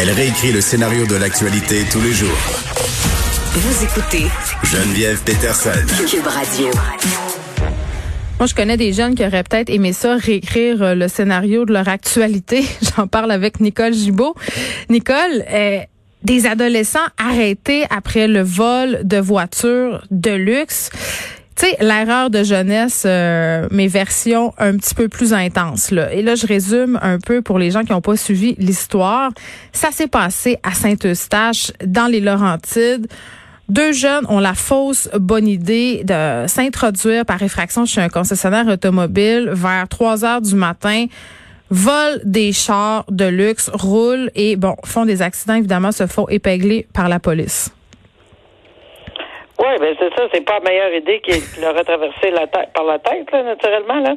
Elle 0.00 0.10
réécrit 0.12 0.52
le 0.52 0.60
scénario 0.60 1.06
de 1.06 1.16
l'actualité 1.16 1.82
tous 1.90 2.00
les 2.00 2.12
jours. 2.12 2.38
Vous 3.52 3.84
écoutez 3.84 4.26
Geneviève 4.62 5.20
Peterson. 5.24 5.72
Cube 6.08 6.24
Radio. 6.24 6.70
Moi, 8.38 8.46
je 8.46 8.54
connais 8.54 8.76
des 8.76 8.92
jeunes 8.92 9.16
qui 9.16 9.26
auraient 9.26 9.42
peut-être 9.42 9.70
aimé 9.70 9.92
ça, 9.92 10.14
réécrire 10.14 10.80
euh, 10.84 10.94
le 10.94 11.08
scénario 11.08 11.64
de 11.64 11.72
leur 11.72 11.88
actualité. 11.88 12.64
J'en 12.96 13.08
parle 13.08 13.32
avec 13.32 13.58
Nicole 13.58 13.92
Gibault. 13.92 14.36
Nicole, 14.88 15.44
euh, 15.50 15.80
des 16.22 16.46
adolescents 16.46 17.08
arrêtés 17.18 17.84
après 17.90 18.28
le 18.28 18.42
vol 18.42 19.00
de 19.02 19.16
voitures 19.16 20.04
de 20.12 20.30
luxe. 20.30 20.90
Tu 21.58 21.66
l'erreur 21.80 22.30
de 22.30 22.44
jeunesse, 22.44 23.02
euh, 23.04 23.66
mes 23.72 23.88
versions 23.88 24.54
un 24.58 24.76
petit 24.76 24.94
peu 24.94 25.08
plus 25.08 25.32
intenses. 25.32 25.90
Là. 25.90 26.12
Et 26.12 26.22
là, 26.22 26.36
je 26.36 26.46
résume 26.46 27.00
un 27.02 27.18
peu 27.18 27.42
pour 27.42 27.58
les 27.58 27.72
gens 27.72 27.82
qui 27.82 27.90
n'ont 27.90 28.00
pas 28.00 28.16
suivi 28.16 28.54
l'histoire. 28.58 29.32
Ça 29.72 29.90
s'est 29.90 30.06
passé 30.06 30.58
à 30.62 30.72
Saint-Eustache, 30.72 31.72
dans 31.84 32.06
les 32.06 32.20
Laurentides. 32.20 33.08
Deux 33.68 33.92
jeunes 33.92 34.24
ont 34.28 34.38
la 34.38 34.54
fausse 34.54 35.08
bonne 35.18 35.48
idée 35.48 36.04
de 36.04 36.46
s'introduire 36.46 37.26
par 37.26 37.42
effraction 37.42 37.86
chez 37.86 38.00
un 38.00 38.08
concessionnaire 38.08 38.68
automobile 38.68 39.50
vers 39.52 39.88
3 39.88 40.24
heures 40.24 40.40
du 40.40 40.54
matin, 40.54 41.06
volent 41.70 42.20
des 42.24 42.52
chars 42.52 43.04
de 43.10 43.24
luxe, 43.24 43.68
roulent 43.74 44.30
et, 44.36 44.54
bon, 44.54 44.76
font 44.84 45.04
des 45.04 45.22
accidents, 45.22 45.54
évidemment, 45.54 45.90
se 45.90 46.06
font 46.06 46.28
épingler 46.28 46.86
par 46.92 47.08
la 47.08 47.18
police. 47.18 47.72
Oui, 49.68 49.74
ben 49.80 49.94
c'est 49.98 50.14
ça, 50.14 50.26
c'est 50.32 50.44
pas 50.46 50.60
la 50.64 50.70
meilleure 50.70 50.94
idée 50.94 51.20
qui 51.20 51.60
leur 51.60 51.76
a 51.76 51.84
traversé 51.84 52.30
la 52.30 52.46
tête 52.46 52.70
par 52.72 52.84
la 52.84 52.98
tête, 53.00 53.30
là, 53.30 53.42
naturellement. 53.42 54.00
Là. 54.00 54.14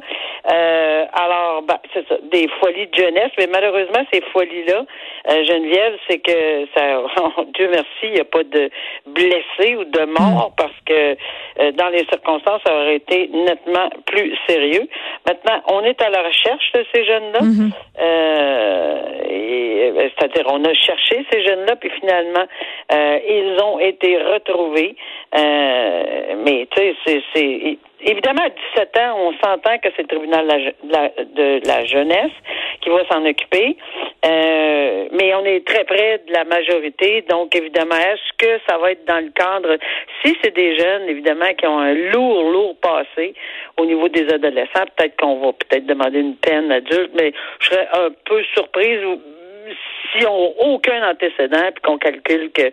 Euh, 0.50 1.04
alors, 1.12 1.62
ben, 1.62 1.76
c'est 1.92 2.08
ça, 2.08 2.14
des 2.22 2.48
folies 2.58 2.86
de 2.86 2.94
jeunesse, 2.94 3.32
mais 3.38 3.48
malheureusement, 3.52 4.02
ces 4.10 4.22
folies-là, 4.32 4.86
euh, 5.28 5.44
Geneviève, 5.44 5.98
c'est 6.08 6.20
que 6.20 6.66
ça 6.74 7.02
oh, 7.36 7.44
Dieu 7.54 7.68
merci, 7.70 8.04
il 8.04 8.12
n'y 8.12 8.20
a 8.20 8.24
pas 8.24 8.44
de 8.44 8.70
blessés 9.06 9.76
ou 9.76 9.84
de 9.84 10.04
morts 10.06 10.52
parce 10.56 10.72
que 10.86 11.16
euh, 11.60 11.72
dans 11.72 11.88
les 11.88 12.06
circonstances, 12.06 12.62
ça 12.64 12.74
aurait 12.74 12.96
été 12.96 13.28
nettement 13.28 13.90
plus 14.06 14.34
sérieux. 14.48 14.88
Maintenant, 15.26 15.60
on 15.66 15.82
est 15.82 16.00
à 16.00 16.08
la 16.08 16.22
recherche 16.22 16.72
de 16.72 16.86
ces 16.94 17.04
jeunes-là. 17.04 17.40
Ben, 19.94 20.10
c'est-à-dire, 20.16 20.46
on 20.50 20.64
a 20.64 20.72
cherché 20.72 21.24
ces 21.30 21.44
jeunes-là, 21.44 21.76
puis 21.76 21.90
finalement, 22.00 22.46
ils 22.90 23.58
ont 23.62 23.78
été 23.78 24.16
retrouvés. 24.16 24.96
Euh, 25.34 25.41
mais 26.44 26.66
tu 26.70 26.94
sais, 27.06 27.22
c'est 27.34 27.78
évidemment 28.04 28.42
à 28.42 28.50
17 28.76 28.96
ans, 28.98 29.16
on 29.18 29.32
s'entend 29.44 29.78
que 29.78 29.88
c'est 29.96 30.02
le 30.02 30.08
tribunal 30.08 30.74
de 30.84 31.66
la, 31.66 31.84
jeunesse 31.84 32.32
qui 32.80 32.90
va 32.90 33.04
s'en 33.08 33.24
occuper. 33.24 33.76
Euh, 34.24 35.08
mais 35.12 35.34
on 35.34 35.44
est 35.44 35.66
très 35.66 35.84
près 35.84 36.20
de 36.26 36.32
la 36.32 36.44
majorité, 36.44 37.24
donc 37.28 37.54
évidemment, 37.54 37.96
est-ce 37.96 38.36
que 38.38 38.60
ça 38.68 38.78
va 38.78 38.92
être 38.92 39.04
dans 39.04 39.18
le 39.18 39.30
cadre 39.30 39.76
si 40.24 40.36
c'est 40.42 40.54
des 40.54 40.76
jeunes, 40.76 41.08
évidemment, 41.08 41.52
qui 41.58 41.66
ont 41.66 41.78
un 41.78 41.94
lourd, 41.94 42.50
lourd 42.50 42.76
passé 42.80 43.34
au 43.78 43.84
niveau 43.84 44.08
des 44.08 44.28
adolescents, 44.32 44.86
peut-être 44.96 45.16
qu'on 45.16 45.40
va 45.40 45.52
peut-être 45.52 45.86
demander 45.86 46.20
une 46.20 46.36
peine 46.36 46.70
adulte, 46.70 47.10
mais 47.14 47.32
je 47.60 47.66
serais 47.68 47.88
un 47.94 48.10
peu 48.24 48.42
surprise 48.54 49.00
si 50.12 50.26
on 50.26 50.42
n'a 50.42 50.66
aucun 50.66 51.10
antécédent 51.10 51.70
puis 51.74 51.82
qu'on 51.82 51.98
calcule 51.98 52.50
que 52.52 52.70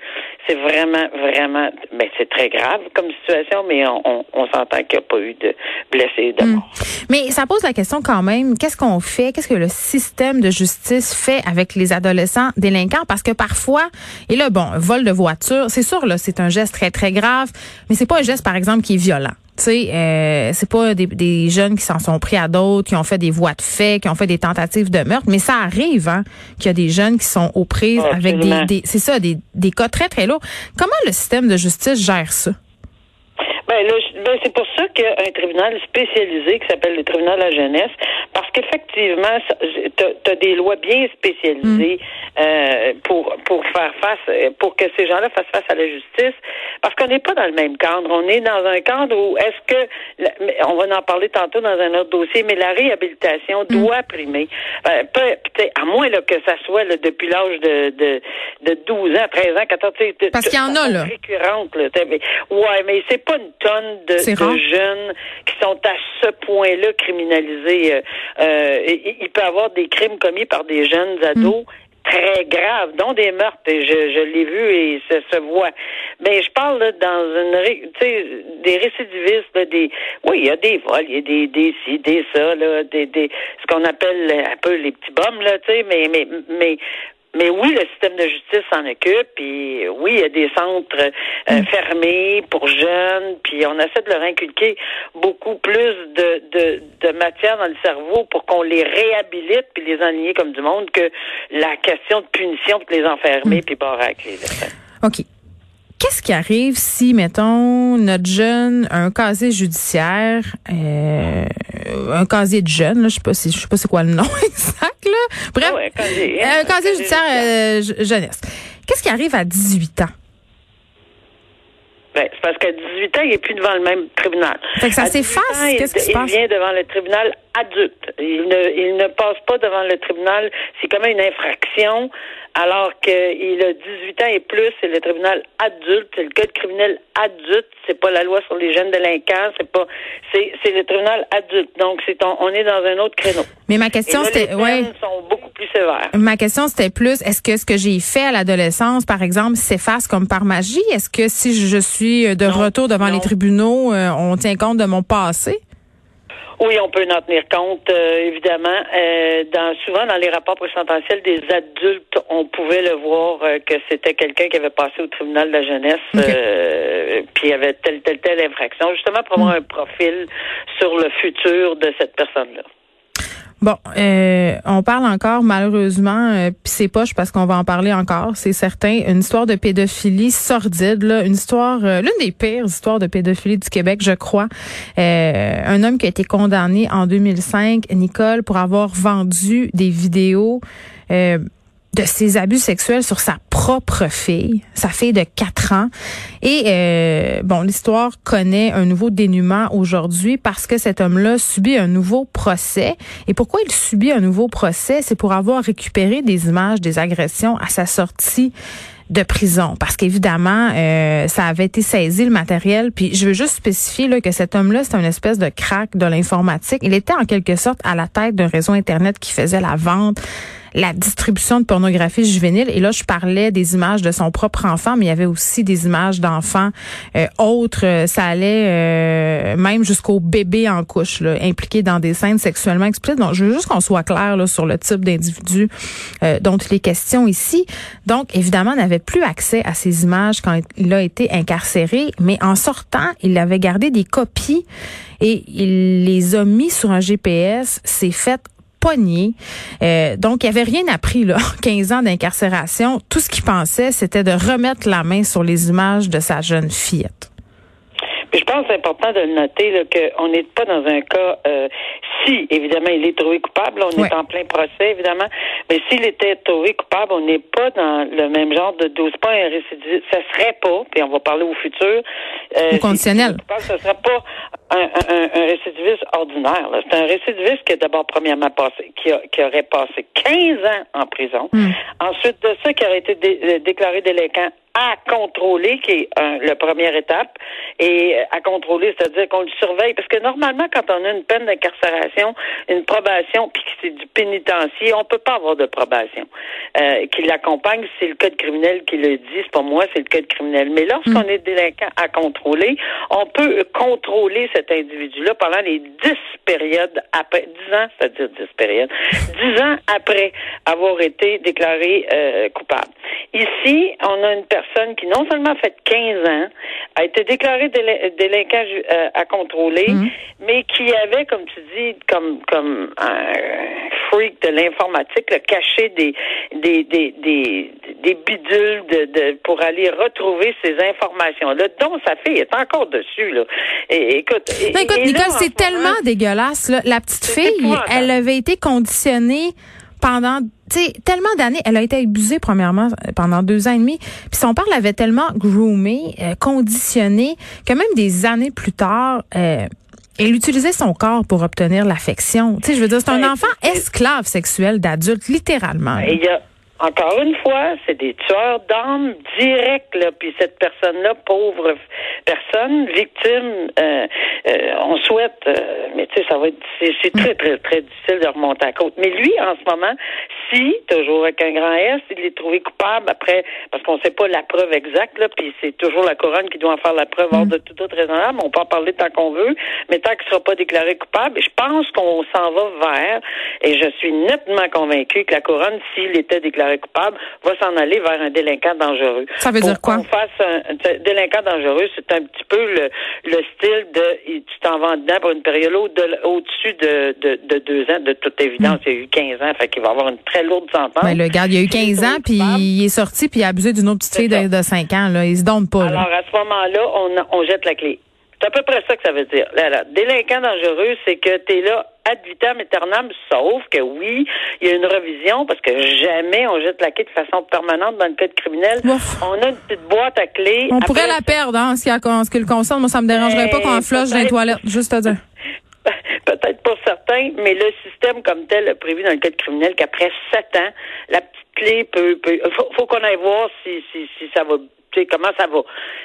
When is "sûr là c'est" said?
15.83-16.39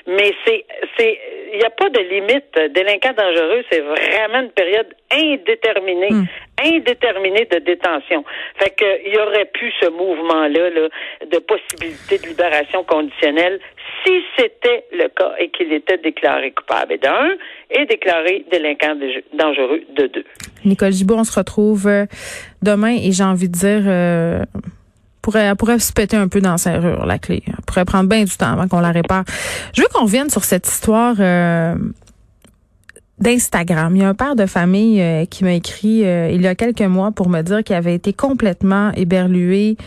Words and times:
Mais 0.07 0.35
c'est, 0.47 0.64
c'est, 0.97 1.19
il 1.53 1.59
n'y 1.59 1.64
a 1.64 1.71
pas 1.71 1.88
de 1.88 2.00
limite. 2.00 2.75
Délinquant 2.75 3.12
dangereux, 3.17 3.64
c'est 3.71 3.81
vraiment 3.81 4.41
une 4.41 4.50
période 4.50 4.88
indéterminée, 5.12 6.11
hmm. 6.11 6.26
indéterminée 6.62 7.47
de 7.50 7.59
détention. 7.59 8.25
Fait 8.57 8.71
que 8.71 9.07
il 9.07 9.14
y 9.14 9.19
aurait 9.19 9.47
pu 9.47 9.73
ce 9.81 9.88
mouvement-là 9.88 10.71
là, 10.71 10.88
de 11.31 11.38
possibilité 11.38 12.19
de 12.19 12.29
libération 12.29 12.85
conditionnelle 12.85 13.61
si 14.05 14.12
c'était 14.37 14.85
le 14.93 15.09
cas 15.09 15.35
et 15.38 15.50
qu'il 15.50 15.73
était 15.73 15.99
déclaré 15.99 16.53
coupable 16.53 16.99
d'un 16.99 17.31
et 17.71 17.87
déclaré 17.87 18.45
délinquant 18.50 18.97
dangereux 19.33 19.83
de 19.97 20.07
deux. 20.07 20.25
Nicole 20.64 20.93
Gibault, 20.93 21.17
on 21.19 21.25
se 21.25 21.38
retrouve 21.38 21.87
euh, 21.87 22.07
demain 22.62 22.97
et 22.97 23.12
j'ai 23.12 23.25
envie 23.25 23.49
de 23.49 23.55
dire 23.55 23.83
euh, 23.87 24.45
pourrait, 25.25 25.45
elle 25.45 25.57
pourrait 25.57 25.78
se 25.78 25.93
péter 25.93 26.19
un 26.19 26.28
peu 26.28 26.43
dans 26.43 26.52
la 26.52 26.59
serrure, 26.59 27.07
la 27.07 27.19
clé. 27.19 27.43
Elle 27.47 27.54
pourrait 27.66 27.87
prendre 27.87 28.09
bien 28.09 28.25
du 28.25 28.37
temps 28.37 28.52
avant 28.52 28.69
qu'on 28.69 28.81
la 28.81 28.93
répare. 28.93 29.25
Je 29.73 29.81
veux 29.81 29.88
qu'on 29.93 30.04
revienne 30.04 30.28
sur 30.28 30.45
cette 30.45 30.69
histoire 30.69 31.16
euh, 31.19 31.75
d'Instagram. 33.19 33.97
Il 33.97 34.02
y 34.02 34.04
a 34.04 34.09
un 34.09 34.14
père 34.14 34.37
de 34.37 34.45
famille 34.45 35.00
euh, 35.00 35.25
qui 35.25 35.45
m'a 35.45 35.54
écrit 35.54 36.04
euh, 36.04 36.31
il 36.31 36.43
y 36.43 36.47
a 36.47 36.54
quelques 36.54 36.83
mois 36.83 37.11
pour 37.11 37.31
me 37.31 37.40
dire 37.40 37.64
qu'il 37.64 37.75
avait 37.75 37.95
été 37.95 38.12
complètement 38.12 38.93
éberlué 38.93 39.78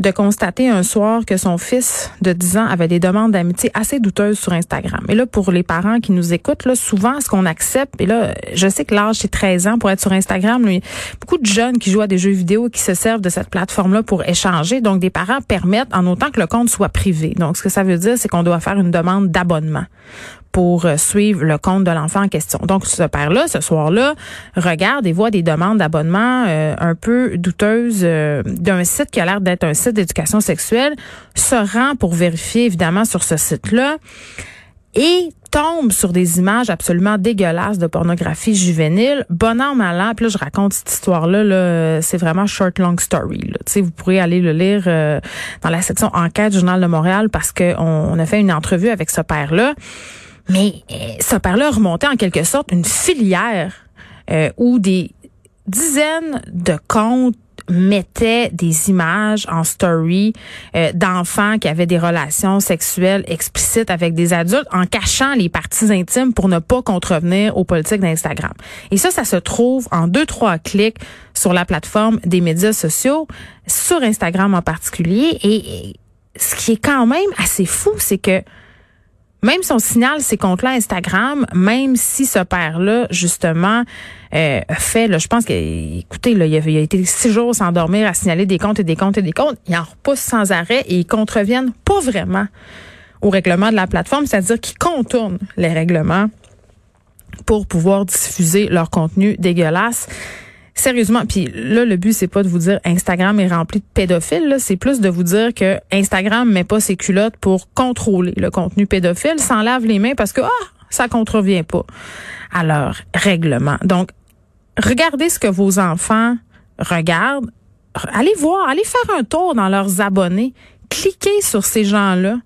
de 0.00 0.10
constater 0.12 0.68
un 0.68 0.82
soir 0.82 1.24
que 1.26 1.36
son 1.36 1.58
fils 1.58 2.12
de 2.22 2.32
10 2.32 2.56
ans 2.56 2.66
avait 2.66 2.86
des 2.86 3.00
demandes 3.00 3.32
d'amitié 3.32 3.70
assez 3.74 3.98
douteuses 3.98 4.38
sur 4.38 4.52
Instagram. 4.52 5.04
Et 5.08 5.14
là, 5.14 5.26
pour 5.26 5.50
les 5.50 5.64
parents 5.64 5.98
qui 5.98 6.12
nous 6.12 6.32
écoutent, 6.32 6.64
là, 6.66 6.76
souvent, 6.76 7.20
ce 7.20 7.28
qu'on 7.28 7.46
accepte, 7.46 8.00
et 8.00 8.06
là, 8.06 8.34
je 8.54 8.68
sais 8.68 8.84
que 8.84 8.94
l'âge, 8.94 9.16
c'est 9.16 9.30
13 9.30 9.66
ans 9.66 9.78
pour 9.78 9.90
être 9.90 10.00
sur 10.00 10.12
Instagram, 10.12 10.62
mais 10.64 10.82
beaucoup 11.20 11.38
de 11.38 11.46
jeunes 11.46 11.78
qui 11.78 11.90
jouent 11.90 12.00
à 12.00 12.06
des 12.06 12.18
jeux 12.18 12.30
vidéo 12.30 12.68
qui 12.68 12.80
se 12.80 12.94
servent 12.94 13.20
de 13.20 13.28
cette 13.28 13.50
plateforme-là 13.50 14.02
pour 14.04 14.22
échanger. 14.24 14.80
Donc, 14.80 15.00
des 15.00 15.10
parents 15.10 15.40
permettent, 15.40 15.92
en 15.92 16.06
autant 16.06 16.30
que 16.30 16.40
le 16.40 16.46
compte 16.46 16.68
soit 16.68 16.88
privé. 16.88 17.34
Donc, 17.36 17.56
ce 17.56 17.62
que 17.62 17.68
ça 17.68 17.82
veut 17.82 17.98
dire, 17.98 18.14
c'est 18.16 18.28
qu'on 18.28 18.44
doit 18.44 18.60
faire 18.60 18.78
une 18.78 18.90
demande 18.90 19.30
d'abonnement 19.30 19.84
pour 20.52 20.86
euh, 20.86 20.96
suivre 20.96 21.44
le 21.44 21.58
compte 21.58 21.84
de 21.84 21.90
l'enfant 21.90 22.22
en 22.22 22.28
question. 22.28 22.58
Donc, 22.66 22.86
ce 22.86 23.02
père-là, 23.02 23.48
ce 23.48 23.60
soir-là, 23.60 24.14
regarde 24.56 25.06
et 25.06 25.12
voit 25.12 25.30
des 25.30 25.42
demandes 25.42 25.78
d'abonnement 25.78 26.44
euh, 26.48 26.74
un 26.78 26.94
peu 26.94 27.36
douteuses 27.36 28.00
euh, 28.02 28.42
d'un 28.44 28.84
site 28.84 29.10
qui 29.10 29.20
a 29.20 29.24
l'air 29.24 29.40
d'être 29.40 29.64
un 29.64 29.74
site 29.74 29.94
d'éducation 29.94 30.40
sexuelle, 30.40 30.94
se 31.34 31.54
rend 31.54 31.96
pour 31.96 32.14
vérifier, 32.14 32.66
évidemment, 32.66 33.04
sur 33.04 33.22
ce 33.22 33.36
site-là 33.36 33.98
et 34.94 35.28
tombe 35.50 35.92
sur 35.92 36.12
des 36.12 36.38
images 36.38 36.70
absolument 36.70 37.18
dégueulasses 37.18 37.78
de 37.78 37.86
pornographie 37.86 38.54
juvénile. 38.54 39.24
Bon 39.30 39.60
an, 39.60 39.74
mal 39.74 40.00
an. 40.00 40.12
Puis 40.14 40.26
là, 40.26 40.30
je 40.30 40.38
raconte 40.38 40.72
cette 40.72 40.90
histoire-là. 40.90 41.44
-là, 41.44 42.02
c'est 42.02 42.18
vraiment 42.18 42.46
short, 42.46 42.78
long 42.78 42.96
story. 42.98 43.52
Là. 43.52 43.82
Vous 43.82 43.90
pourrez 43.90 44.20
aller 44.20 44.40
le 44.40 44.52
lire 44.52 44.84
dans 45.62 45.70
la 45.70 45.82
section 45.82 46.10
enquête 46.14 46.52
du 46.52 46.58
Journal 46.58 46.80
de 46.80 46.86
Montréal 46.86 47.28
parce 47.30 47.52
qu'on 47.52 47.76
on 47.78 48.18
a 48.18 48.26
fait 48.26 48.40
une 48.40 48.52
entrevue 48.52 48.88
avec 48.88 49.08
ce 49.10 49.20
père-là. 49.20 49.74
Mais 50.48 50.82
euh, 50.90 50.94
ce 51.20 51.36
père-là 51.36 51.70
remontait 51.70 52.06
en 52.06 52.16
quelque 52.16 52.44
sorte 52.44 52.72
une 52.72 52.84
filière 52.84 53.74
euh, 54.30 54.50
où 54.56 54.78
des 54.78 55.12
dizaines 55.66 56.42
de 56.52 56.76
comptes 56.88 57.36
mettaient 57.70 58.48
des 58.50 58.88
images 58.88 59.46
en 59.50 59.62
story 59.62 60.32
euh, 60.74 60.90
d'enfants 60.94 61.58
qui 61.58 61.68
avaient 61.68 61.86
des 61.86 61.98
relations 61.98 62.60
sexuelles 62.60 63.24
explicites 63.26 63.90
avec 63.90 64.14
des 64.14 64.32
adultes 64.32 64.68
en 64.72 64.86
cachant 64.86 65.34
les 65.34 65.50
parties 65.50 65.92
intimes 65.92 66.32
pour 66.32 66.48
ne 66.48 66.60
pas 66.60 66.80
contrevenir 66.80 67.58
aux 67.58 67.64
politiques 67.64 68.00
d'Instagram. 68.00 68.54
Et 68.90 68.96
ça, 68.96 69.10
ça 69.10 69.24
se 69.24 69.36
trouve 69.36 69.86
en 69.90 70.08
deux, 70.08 70.24
trois 70.24 70.56
clics 70.56 70.96
sur 71.34 71.52
la 71.52 71.66
plateforme 71.66 72.20
des 72.24 72.40
médias 72.40 72.72
sociaux, 72.72 73.28
sur 73.66 74.02
Instagram 74.02 74.54
en 74.54 74.62
particulier. 74.62 75.38
et 75.42 75.94
ce 76.40 76.54
qui 76.54 76.72
est 76.72 76.82
quand 76.82 77.06
même 77.06 77.30
assez 77.36 77.66
fou, 77.66 77.90
c'est 77.98 78.18
que 78.18 78.42
même 79.42 79.62
si 79.62 79.72
on 79.72 79.78
signale 79.78 80.20
ces 80.20 80.36
comptes-là 80.36 80.70
Instagram, 80.70 81.46
même 81.54 81.96
si 81.96 82.26
ce 82.26 82.40
père-là, 82.40 83.06
justement, 83.10 83.84
euh, 84.34 84.60
fait, 84.70 85.06
là, 85.06 85.18
je 85.18 85.28
pense 85.28 85.44
que, 85.44 85.52
écoutez, 85.52 86.34
là, 86.34 86.46
il, 86.46 86.56
a, 86.56 86.58
il 86.58 86.76
a 86.76 86.80
été 86.80 87.04
six 87.04 87.32
jours 87.32 87.54
sans 87.54 87.70
dormir 87.70 88.08
à 88.08 88.14
signaler 88.14 88.46
des 88.46 88.58
comptes 88.58 88.80
et 88.80 88.84
des 88.84 88.96
comptes 88.96 89.18
et 89.18 89.22
des 89.22 89.32
comptes, 89.32 89.56
il 89.68 89.76
en 89.76 89.82
repousse 89.84 90.18
sans 90.18 90.50
arrêt 90.50 90.80
et 90.86 90.98
ils 90.98 91.06
contreviennent 91.06 91.72
pas 91.84 92.00
vraiment 92.00 92.46
au 93.22 93.30
règlement 93.30 93.70
de 93.70 93.76
la 93.76 93.86
plateforme, 93.86 94.26
c'est-à-dire 94.26 94.60
qu'ils 94.60 94.78
contournent 94.78 95.38
les 95.56 95.72
règlements 95.72 96.26
pour 97.46 97.66
pouvoir 97.66 98.04
diffuser 98.04 98.68
leur 98.68 98.90
contenu 98.90 99.36
dégueulasse. 99.38 100.08
Sérieusement, 100.78 101.26
puis 101.26 101.50
là 101.52 101.84
le 101.84 101.96
but 101.96 102.12
c'est 102.12 102.28
pas 102.28 102.44
de 102.44 102.48
vous 102.48 102.60
dire 102.60 102.78
Instagram 102.84 103.40
est 103.40 103.48
rempli 103.48 103.80
de 103.80 103.84
pédophiles, 103.94 104.58
c'est 104.60 104.76
plus 104.76 105.00
de 105.00 105.08
vous 105.08 105.24
dire 105.24 105.52
que 105.52 105.80
Instagram 105.90 106.48
met 106.48 106.62
pas 106.62 106.78
ses 106.78 106.94
culottes 106.94 107.36
pour 107.36 107.68
contrôler 107.74 108.32
le 108.36 108.48
contenu 108.52 108.86
pédophile, 108.86 109.40
s'en 109.40 109.62
lave 109.62 109.84
les 109.84 109.98
mains 109.98 110.14
parce 110.16 110.32
que 110.32 110.40
ah, 110.40 110.64
ça 110.88 111.08
contrevient 111.08 111.64
pas 111.64 111.84
à 112.52 112.62
leur 112.62 113.00
règlement. 113.12 113.76
Donc 113.82 114.10
regardez 114.80 115.30
ce 115.30 115.40
que 115.40 115.48
vos 115.48 115.80
enfants 115.80 116.36
regardent, 116.78 117.50
allez 118.12 118.34
voir, 118.38 118.68
allez 118.68 118.84
faire 118.84 119.16
un 119.18 119.24
tour 119.24 119.56
dans 119.56 119.68
leurs 119.68 120.00
abonnés, 120.00 120.54
cliquez 120.88 121.40
sur 121.40 121.64
ces 121.64 121.84
gens-là. 121.84 122.36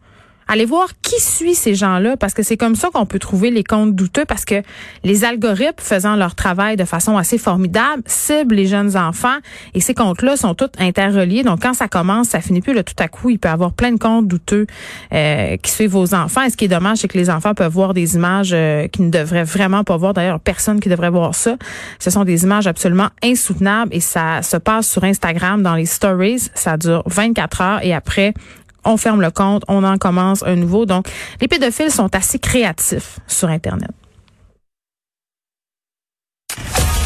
Allez 0.53 0.67
voir 0.67 0.89
qui 1.01 1.19
suit 1.19 1.55
ces 1.55 1.75
gens-là 1.75 2.19
parce 2.19 2.35
que 2.35 2.43
c'est 2.43 2.59
comme 2.59 2.75
ça 2.75 2.91
qu'on 2.93 3.07
peut 3.07 3.19
trouver 3.19 3.51
les 3.51 3.65
comptes 3.65 3.95
douteux 3.95 4.27
parce 4.27 4.45
que 4.45 4.57
les 5.03 5.25
algorithmes 5.25 5.73
faisant 5.79 6.15
leur 6.15 6.35
travail 6.35 6.77
de 6.77 6.85
façon 6.85 7.17
assez 7.17 7.39
formidable 7.39 8.03
ciblent 8.05 8.55
les 8.55 8.67
jeunes 8.67 8.95
enfants 8.99 9.39
et 9.73 9.81
ces 9.81 9.95
comptes-là 9.95 10.37
sont 10.37 10.53
tous 10.53 10.69
interreliés. 10.79 11.43
Donc 11.43 11.63
quand 11.63 11.73
ça 11.73 11.89
commence, 11.89 12.29
ça 12.29 12.43
finit 12.43 12.61
plus 12.61 12.75
là 12.75 12.83
tout 12.83 12.93
à 12.99 13.09
coup, 13.09 13.31
il 13.31 13.39
peut 13.39 13.49
y 13.49 13.51
avoir 13.51 13.73
plein 13.73 13.93
de 13.93 13.99
comptes 13.99 14.29
douteux 14.29 14.67
euh, 15.15 15.57
qui 15.57 15.71
suivent 15.71 15.93
vos 15.93 16.13
enfants. 16.13 16.43
Et 16.43 16.51
ce 16.51 16.59
qui 16.59 16.67
est 16.67 16.69
dommage, 16.69 16.99
c'est 16.99 17.09
que 17.09 17.17
les 17.17 17.31
enfants 17.31 17.55
peuvent 17.55 17.73
voir 17.73 17.95
des 17.95 18.17
images 18.17 18.51
euh, 18.53 18.89
qu'ils 18.89 19.07
ne 19.07 19.11
devraient 19.11 19.45
vraiment 19.45 19.85
pas 19.85 19.97
voir. 19.97 20.13
D'ailleurs, 20.13 20.39
personne 20.39 20.81
qui 20.81 20.91
devrait 20.91 21.09
voir 21.09 21.35
ça. 21.35 21.57
Ce 21.99 22.11
sont 22.11 22.25
des 22.25 22.45
images 22.45 22.67
absolument 22.67 23.09
insoutenables 23.25 23.95
et 23.95 24.01
ça 24.01 24.43
se 24.43 24.59
passe 24.59 24.87
sur 24.87 25.03
Instagram 25.03 25.63
dans 25.63 25.77
les 25.77 25.87
stories. 25.87 26.51
Ça 26.53 26.77
dure 26.77 27.05
24 27.07 27.61
heures 27.63 27.83
et 27.83 27.95
après 27.95 28.35
on 28.85 28.97
ferme 28.97 29.21
le 29.21 29.31
compte, 29.31 29.63
on 29.69 29.85
en 29.85 29.99
commence 29.99 30.43
un 30.43 30.57
nouveau. 30.57 30.87
Donc, 30.87 31.09
les 31.41 31.49
pédophiles 31.49 31.91
sont 31.91 32.15
assez 32.15 32.39
créatifs 32.39 33.21
sur 33.27 33.49
Internet. 33.49 33.91